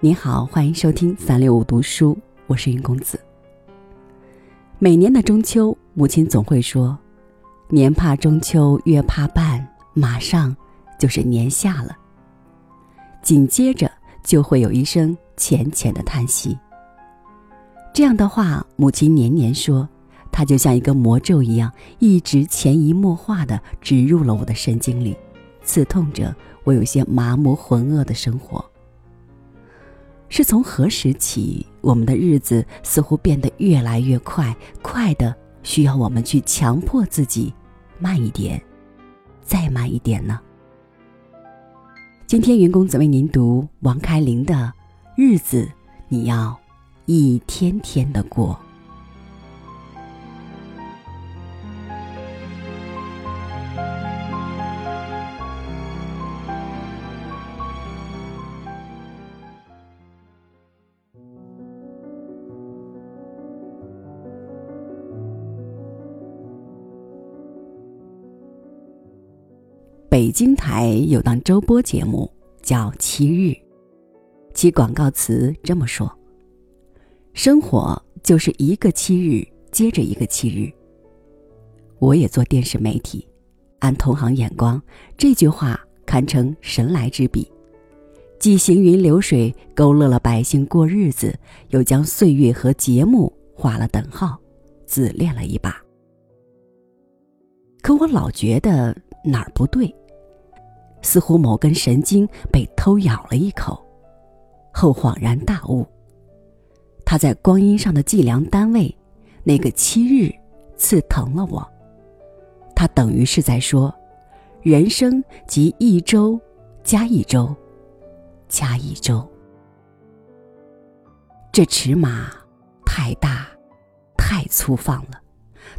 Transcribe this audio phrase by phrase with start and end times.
[0.00, 2.16] 你好，欢迎收听三六五读书，
[2.46, 3.18] 我是云公子。
[4.78, 6.96] 每年的中秋，母亲总会说
[7.68, 10.56] ：“年怕中秋，月怕半，马上
[11.00, 11.98] 就是年下了。”
[13.22, 13.90] 紧接着
[14.22, 16.56] 就会有一声浅浅的叹息。
[17.92, 19.88] 这样的话，母亲年年说，
[20.30, 25.16] 它就像一个魔咒一样，一直潜移默化的植入了我的神经里，
[25.64, 28.64] 刺痛着我有些麻木浑噩的生活。
[30.28, 37.52] 是从何时起，我们的日子似乎变得越来越快，快的需要我们去强迫自己
[37.98, 38.60] 慢一点，
[39.42, 40.38] 再慢一点呢？
[42.26, 44.54] 今天云公子为您读王开林的
[45.16, 45.64] 《日子》，
[46.08, 46.54] 你要
[47.06, 48.58] 一天天的过。
[70.18, 72.28] 北京台有档周播节目
[72.60, 73.52] 叫《七日》，
[74.52, 76.12] 其广告词这么说
[77.34, 80.72] ：“生活就是一个七日接着一个七日。”
[82.00, 83.28] 我也做电视媒体，
[83.78, 84.82] 按同行眼光，
[85.16, 87.48] 这句话堪称神来之笔，
[88.40, 91.32] 既行云流水勾勒了百姓过日子，
[91.68, 94.36] 又将岁月和节目画了等号，
[94.84, 95.80] 自恋了一把。
[97.82, 98.92] 可我老觉得
[99.24, 99.94] 哪儿不对。
[101.02, 103.84] 似乎某根神经被偷咬了一口，
[104.72, 105.86] 后恍然大悟。
[107.04, 108.94] 他在光阴上的计量单位，
[109.42, 110.30] 那个七日，
[110.76, 111.66] 刺疼了我。
[112.74, 113.94] 他等于是在说，
[114.62, 116.38] 人生即一周
[116.84, 117.54] 加一周，
[118.48, 119.26] 加一周。
[121.50, 122.30] 这尺码
[122.84, 123.48] 太大，
[124.16, 125.20] 太粗放了，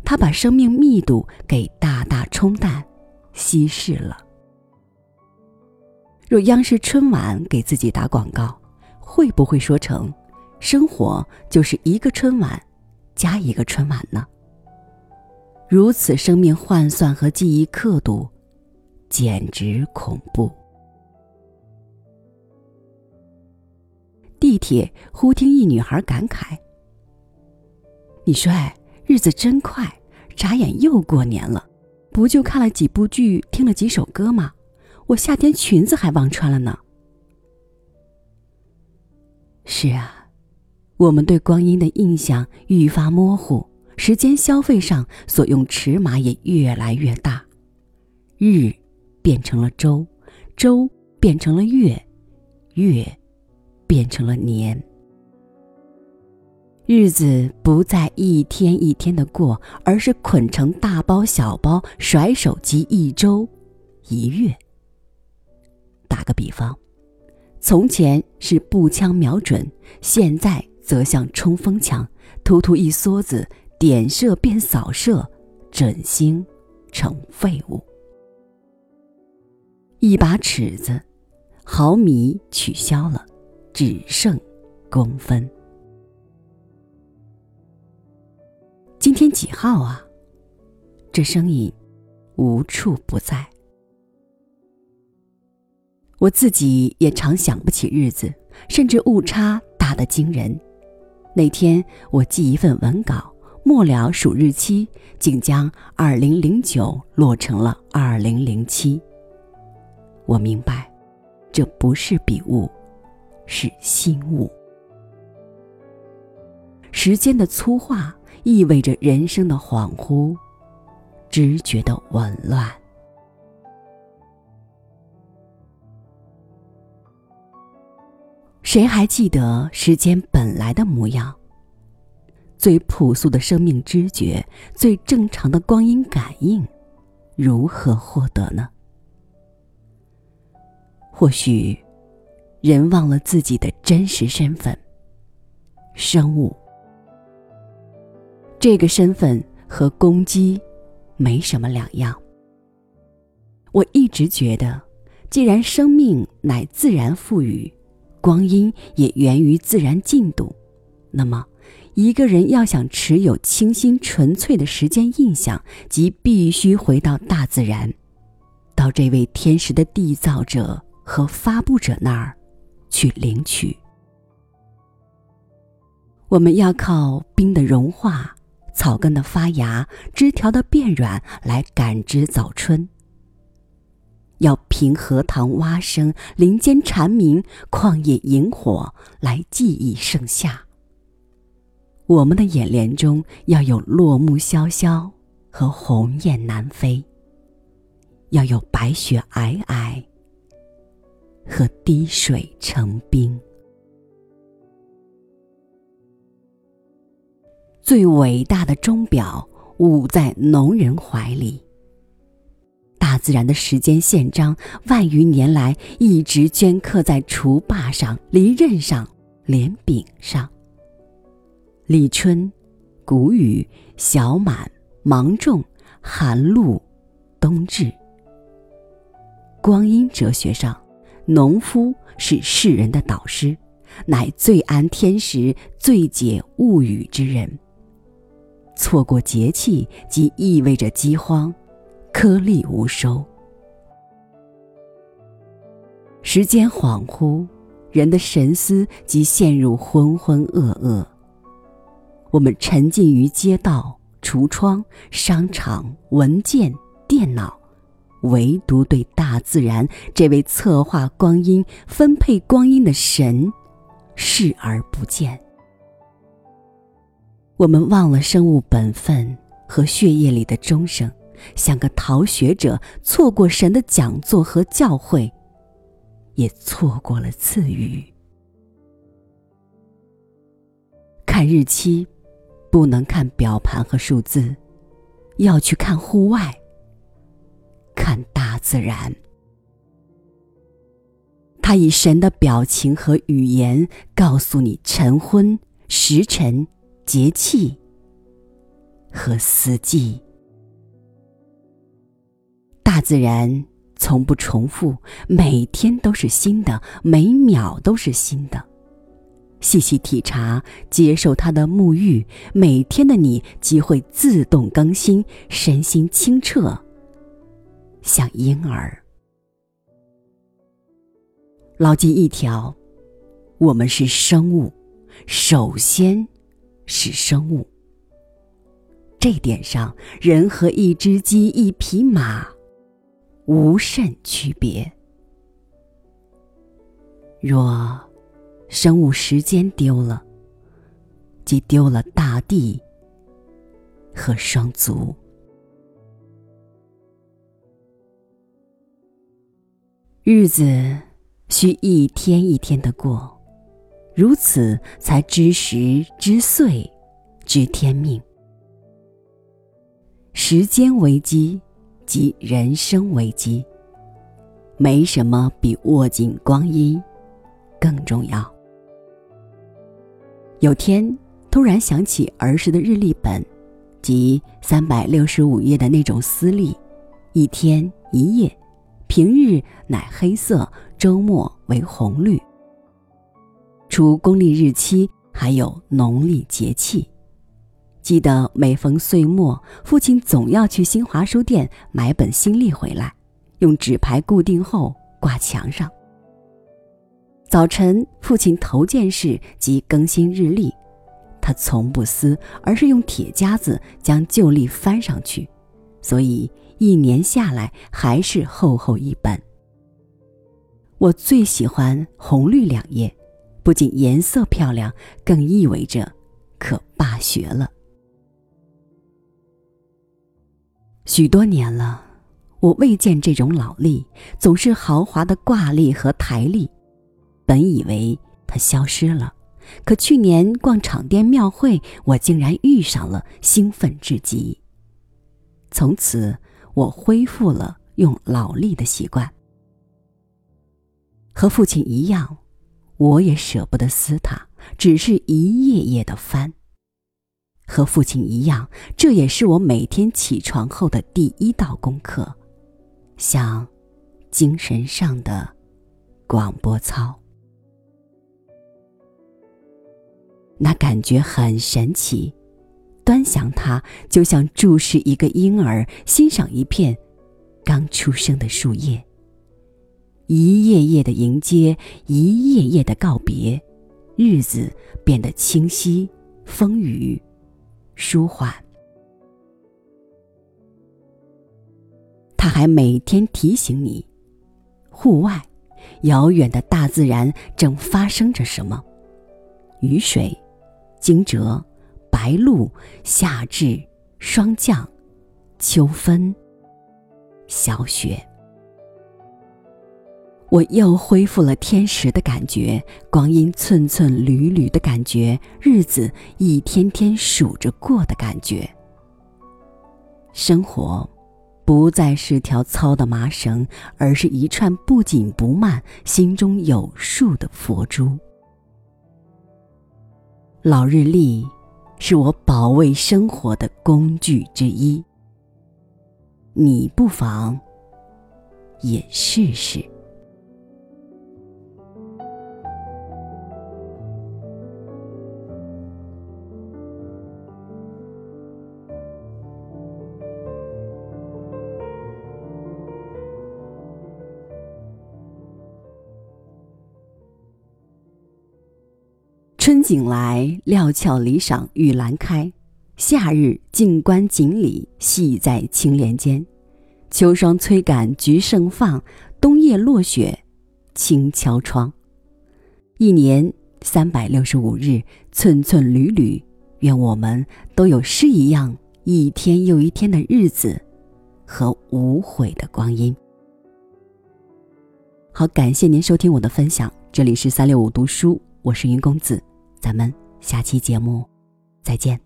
[0.04, 2.84] 他把生命密度给大大冲淡、
[3.32, 4.18] 稀释了。
[6.30, 8.56] 若央视春晚给自己打广告，
[9.00, 10.14] 会不会说成
[10.62, 12.62] “生活就是一个春晚，
[13.16, 14.24] 加一个春晚”呢？
[15.68, 18.30] 如此生命换算和记忆刻度，
[19.10, 20.52] 简直恐怖。
[24.40, 26.56] 地铁忽听一女孩感慨
[28.24, 28.72] ：“你说，哎，
[29.04, 29.92] 日子真快，
[30.36, 31.68] 眨眼又过年了，
[32.12, 34.52] 不就看了几部剧，听了几首歌吗？”
[35.10, 36.78] 我夏天裙子还忘穿了呢。
[39.66, 40.30] 是啊，
[40.98, 47.44] 我们对光阴的印象愈发模糊，时间消费上所用尺码也越来越大，
[48.38, 48.72] 日
[49.24, 50.06] 变成了周，
[50.56, 50.88] 周
[51.20, 52.00] 变成了月，
[52.76, 53.04] 月
[53.88, 54.80] 变成了年，
[56.86, 63.50] 日子不再一天一天的过，而是捆成大包小包，甩手即一周，
[64.08, 64.56] 一月。
[66.10, 66.78] 打个比方，
[67.62, 69.66] 从前是步枪瞄准，
[70.02, 72.06] 现在则像冲锋枪，
[72.44, 73.48] 突突一梭子，
[73.80, 75.26] 点射变扫射，
[75.72, 76.46] 准星
[76.92, 77.82] 成废物。
[80.00, 81.00] 一把尺子，
[81.64, 83.26] 毫米取消了，
[83.72, 84.38] 只剩
[84.90, 85.50] 公分。
[88.98, 90.04] 今天几号啊？
[91.12, 91.72] 这声音
[92.36, 93.48] 无处不在。
[96.20, 98.32] 我自己也常想不起日子，
[98.68, 100.58] 甚至误差大得惊人。
[101.34, 104.88] 那天我寄一份文稿，末了数日期，
[105.18, 109.02] 竟将二零零九落成了二零零七。
[110.26, 110.92] 我明白，
[111.52, 112.70] 这不是笔误，
[113.46, 114.52] 是心误。
[116.92, 118.14] 时间的粗化
[118.44, 120.36] 意味着人生的恍惚，
[121.30, 122.70] 知觉的紊乱。
[128.72, 131.36] 谁还记得时间本来的模样？
[132.56, 134.46] 最朴素的生命知觉，
[134.76, 136.64] 最正常的光阴感应，
[137.36, 138.70] 如何获得呢？
[141.12, 141.76] 或许，
[142.62, 144.78] 人忘了自己的真实身份——
[145.96, 146.56] 生物。
[148.60, 150.62] 这个身份和公鸡
[151.18, 152.16] 没什么两样。
[153.72, 154.80] 我一直觉得，
[155.32, 157.68] 既然生命乃自然赋予。
[158.22, 160.56] 光阴也源于自然进度，
[161.12, 161.46] 那么，
[161.94, 167.94] 一个人要想持有清新纯粹的时间印象，即必须回到大自然，
[168.76, 172.36] 到这位天时的缔造者和发布者那儿，
[172.90, 173.76] 去领取
[176.28, 178.36] 我们要靠冰的融化、
[178.74, 182.88] 草根的发芽、枝条的变软来感知早春。
[184.40, 187.42] 要凭荷塘蛙声、林间蝉鸣、
[187.72, 190.62] 旷野萤火来记忆盛夏。
[192.08, 195.10] 我们的眼帘中要有落木萧萧
[195.52, 197.04] 和鸿雁南飞，
[198.32, 200.04] 要有白雪皑皑
[201.48, 203.40] 和滴水成冰。
[207.82, 209.48] 最伟大的钟表
[209.78, 211.60] 捂在农人怀里。
[213.20, 214.56] 自然的时间宪章，
[214.88, 219.08] 万余年来一直镌刻在锄把上、犁刃上、
[219.46, 220.50] 镰柄上。
[221.86, 222.52] 立春、
[223.06, 223.68] 谷雨、
[223.98, 224.72] 小满、
[225.04, 225.64] 芒种、
[226.02, 226.82] 寒露、
[227.40, 227.92] 冬至。
[229.62, 230.80] 光阴哲学上，
[231.26, 233.58] 农夫是世人的导师，
[234.06, 237.60] 乃最安天时、最解物语之人。
[238.76, 241.54] 错过节气，即意味着饥荒，
[242.22, 243.24] 颗粒无收。
[246.22, 247.48] 时间恍惚，
[247.94, 251.06] 人的神思即陷入浑浑噩噩。
[252.30, 256.76] 我们沉浸于街道、橱窗、商场、文件、
[257.08, 257.58] 电脑，
[258.24, 263.50] 唯独对大自然这位策划光阴、分配光阴的神
[264.18, 265.40] 视而不见。
[267.56, 271.10] 我们忘了生物本分和血液里的钟声，
[271.56, 275.32] 像个逃学者，错过神的讲座和教诲，
[276.36, 278.04] 也错过了赐予。
[281.26, 282.08] 看日期，
[282.72, 284.56] 不能看表盘和数字，
[285.38, 286.60] 要去看户外，
[287.96, 289.16] 看大自然。
[291.62, 296.68] 他以神的表情和语言告诉你晨昏时辰。
[297.06, 297.76] 节气
[299.12, 300.22] 和四季，
[303.00, 303.64] 大自然
[303.96, 304.94] 从不重复，
[305.26, 308.62] 每天都是新的，每秒都是新的。
[309.62, 316.78] 细细体察，接受它的沐浴，每天的你即会自动更新，身心清澈，
[318.02, 319.02] 像婴儿。
[321.78, 322.76] 牢记一条：
[323.60, 324.70] 我们是生物，
[325.26, 326.28] 首先。
[326.86, 327.66] 是生物。
[329.20, 332.46] 这点上，人和一只鸡、一匹马
[333.50, 334.90] 无甚区别。
[337.42, 338.00] 若
[338.68, 340.24] 生物时间丢了，
[341.46, 342.80] 即丢了大地
[344.14, 345.16] 和双足。
[350.22, 350.64] 日子
[351.48, 353.36] 需一天一天的过。
[354.16, 356.88] 如此，才知时、知岁、
[357.46, 358.22] 知天命。
[360.34, 361.60] 时间危机
[362.10, 363.64] 及人生危机，
[364.78, 367.00] 没什么比握紧光阴
[367.80, 368.52] 更重要。
[370.60, 371.16] 有天
[371.52, 373.46] 突然想起儿时的日历本，
[374.02, 376.76] 即三百六十五页的那种私历，
[377.34, 378.58] 一天一页，
[379.06, 382.42] 平日乃黑色，周末为红绿。
[383.88, 387.08] 除公历日期，还有农历节气。
[388.02, 393.14] 记得每逢岁末，父亲总要去新华书店买本新历回来，
[393.60, 395.90] 用纸牌固定后挂墙上。
[397.48, 400.74] 早晨，父亲头件事即更新日历，
[401.42, 405.48] 他从不撕，而是用铁夹子将旧历翻上去，
[406.02, 409.40] 所以一年下来还是厚厚一本。
[410.98, 413.14] 我最喜欢红绿两页。
[413.62, 414.92] 不仅颜色漂亮，
[415.24, 416.12] 更意味着
[416.58, 417.70] 可罢学了。
[421.10, 422.04] 许多年了，
[422.60, 424.06] 我未见这种老历，
[424.38, 426.70] 总是豪华的挂历和台历。
[427.48, 429.34] 本以为它消失了，
[429.84, 434.56] 可去年逛场店庙会，我竟然遇上了，兴奋至极。
[435.72, 436.38] 从此，
[436.76, 439.28] 我恢复了用老历的习惯。
[441.34, 442.38] 和父亲一样。
[442.98, 444.40] 我也舍不得撕它，
[444.78, 446.54] 只是一页页的翻。
[447.70, 452.34] 和父亲一样，这也是我每天起床后的第一道功课，
[453.16, 453.66] 像
[454.32, 455.48] 精神上的
[456.26, 457.14] 广播操。
[460.58, 462.34] 那感觉很神奇，
[463.06, 466.98] 端详它就像注视一个婴儿，欣赏一片
[467.64, 469.02] 刚出生的树叶。
[470.26, 473.62] 一页页的迎接，一页页的告别，
[474.16, 474.72] 日子
[475.06, 476.10] 变得清晰
[476.46, 477.22] 风雨
[478.00, 478.50] 舒缓。
[482.38, 484.08] 他还每天提醒你，
[484.90, 485.42] 户外
[486.04, 488.82] 遥远的大自然正发生着什么：
[489.82, 490.34] 雨水、
[491.02, 491.62] 惊蛰、
[492.10, 492.72] 白露、
[493.04, 493.78] 夏至、
[494.18, 494.90] 霜降、
[495.60, 496.34] 秋分、
[497.48, 498.26] 小雪。
[500.52, 508.70] 我又恢复了天时的感觉，光阴寸寸缕缕的感觉，日子一天天数着过的感觉。
[510.34, 511.10] 生活。
[511.66, 513.68] 不再是条糙的麻绳，
[514.00, 518.18] 而是一串不紧不慢、心中有数的佛珠。
[520.64, 521.46] 老日历
[522.00, 525.04] 是我保卫生活的工具之一，
[526.54, 527.60] 你不妨
[528.82, 529.88] 也试试。
[549.70, 552.52] 春景来，料峭离赏玉兰开；
[552.98, 556.44] 夏日静观锦鲤戏在青莲间；
[557.12, 559.00] 秋霜催赶菊盛放，
[559.40, 560.40] 冬夜落雪
[560.96, 561.94] 轻敲窗。
[562.98, 566.44] 一年三百六十五日，寸寸缕缕，
[566.80, 570.82] 愿我们都有诗一样一天又一天的日子
[571.46, 573.16] 和无悔的光阴。
[575.32, 579.40] 好，感谢您收听我的分享，这里是三六五读书，我是云公子。
[579.80, 581.26] 咱们下期节目
[581.82, 582.20] 再见。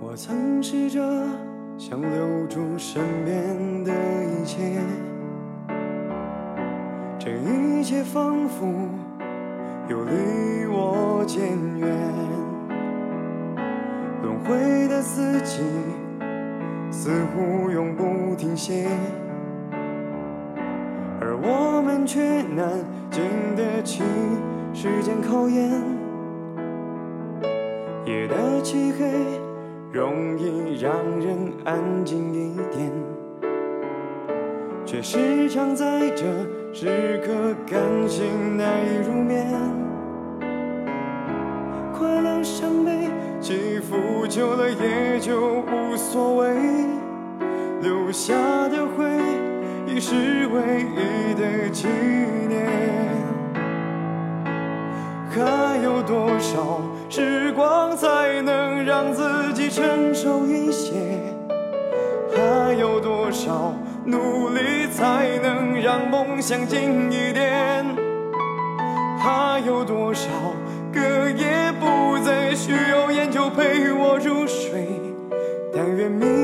[0.00, 1.00] 我曾试着
[1.76, 4.80] 想留住身边的一切，
[7.18, 8.66] 这一切仿佛
[9.88, 11.42] 又离我渐
[11.78, 11.88] 远。
[14.22, 15.62] 轮回的四季
[16.90, 18.88] 似乎永不停歇，
[21.20, 22.70] 而我们却难
[23.10, 23.22] 经
[23.56, 24.02] 得起。
[24.78, 25.70] 时间考验，
[28.04, 29.06] 夜的漆黑
[29.90, 32.92] 容易让人安静一点，
[34.84, 36.26] 却时常在这
[36.74, 37.32] 时刻
[37.66, 39.46] 感性难以入眠。
[41.98, 43.08] 快乐伤悲
[43.40, 46.54] 起伏久了也就无所谓，
[47.80, 48.34] 留下
[48.68, 49.06] 的回
[49.86, 50.14] 忆是
[50.48, 51.88] 唯一的纪
[52.46, 53.25] 念。
[55.36, 60.94] 还有多少时光才能让自己成熟一些？
[62.34, 63.74] 还有多少
[64.04, 67.84] 努力才能让梦想近一点？
[69.18, 70.28] 还有多少
[70.90, 74.88] 个夜不再需要烟酒陪我入睡？
[75.74, 76.35] 但愿明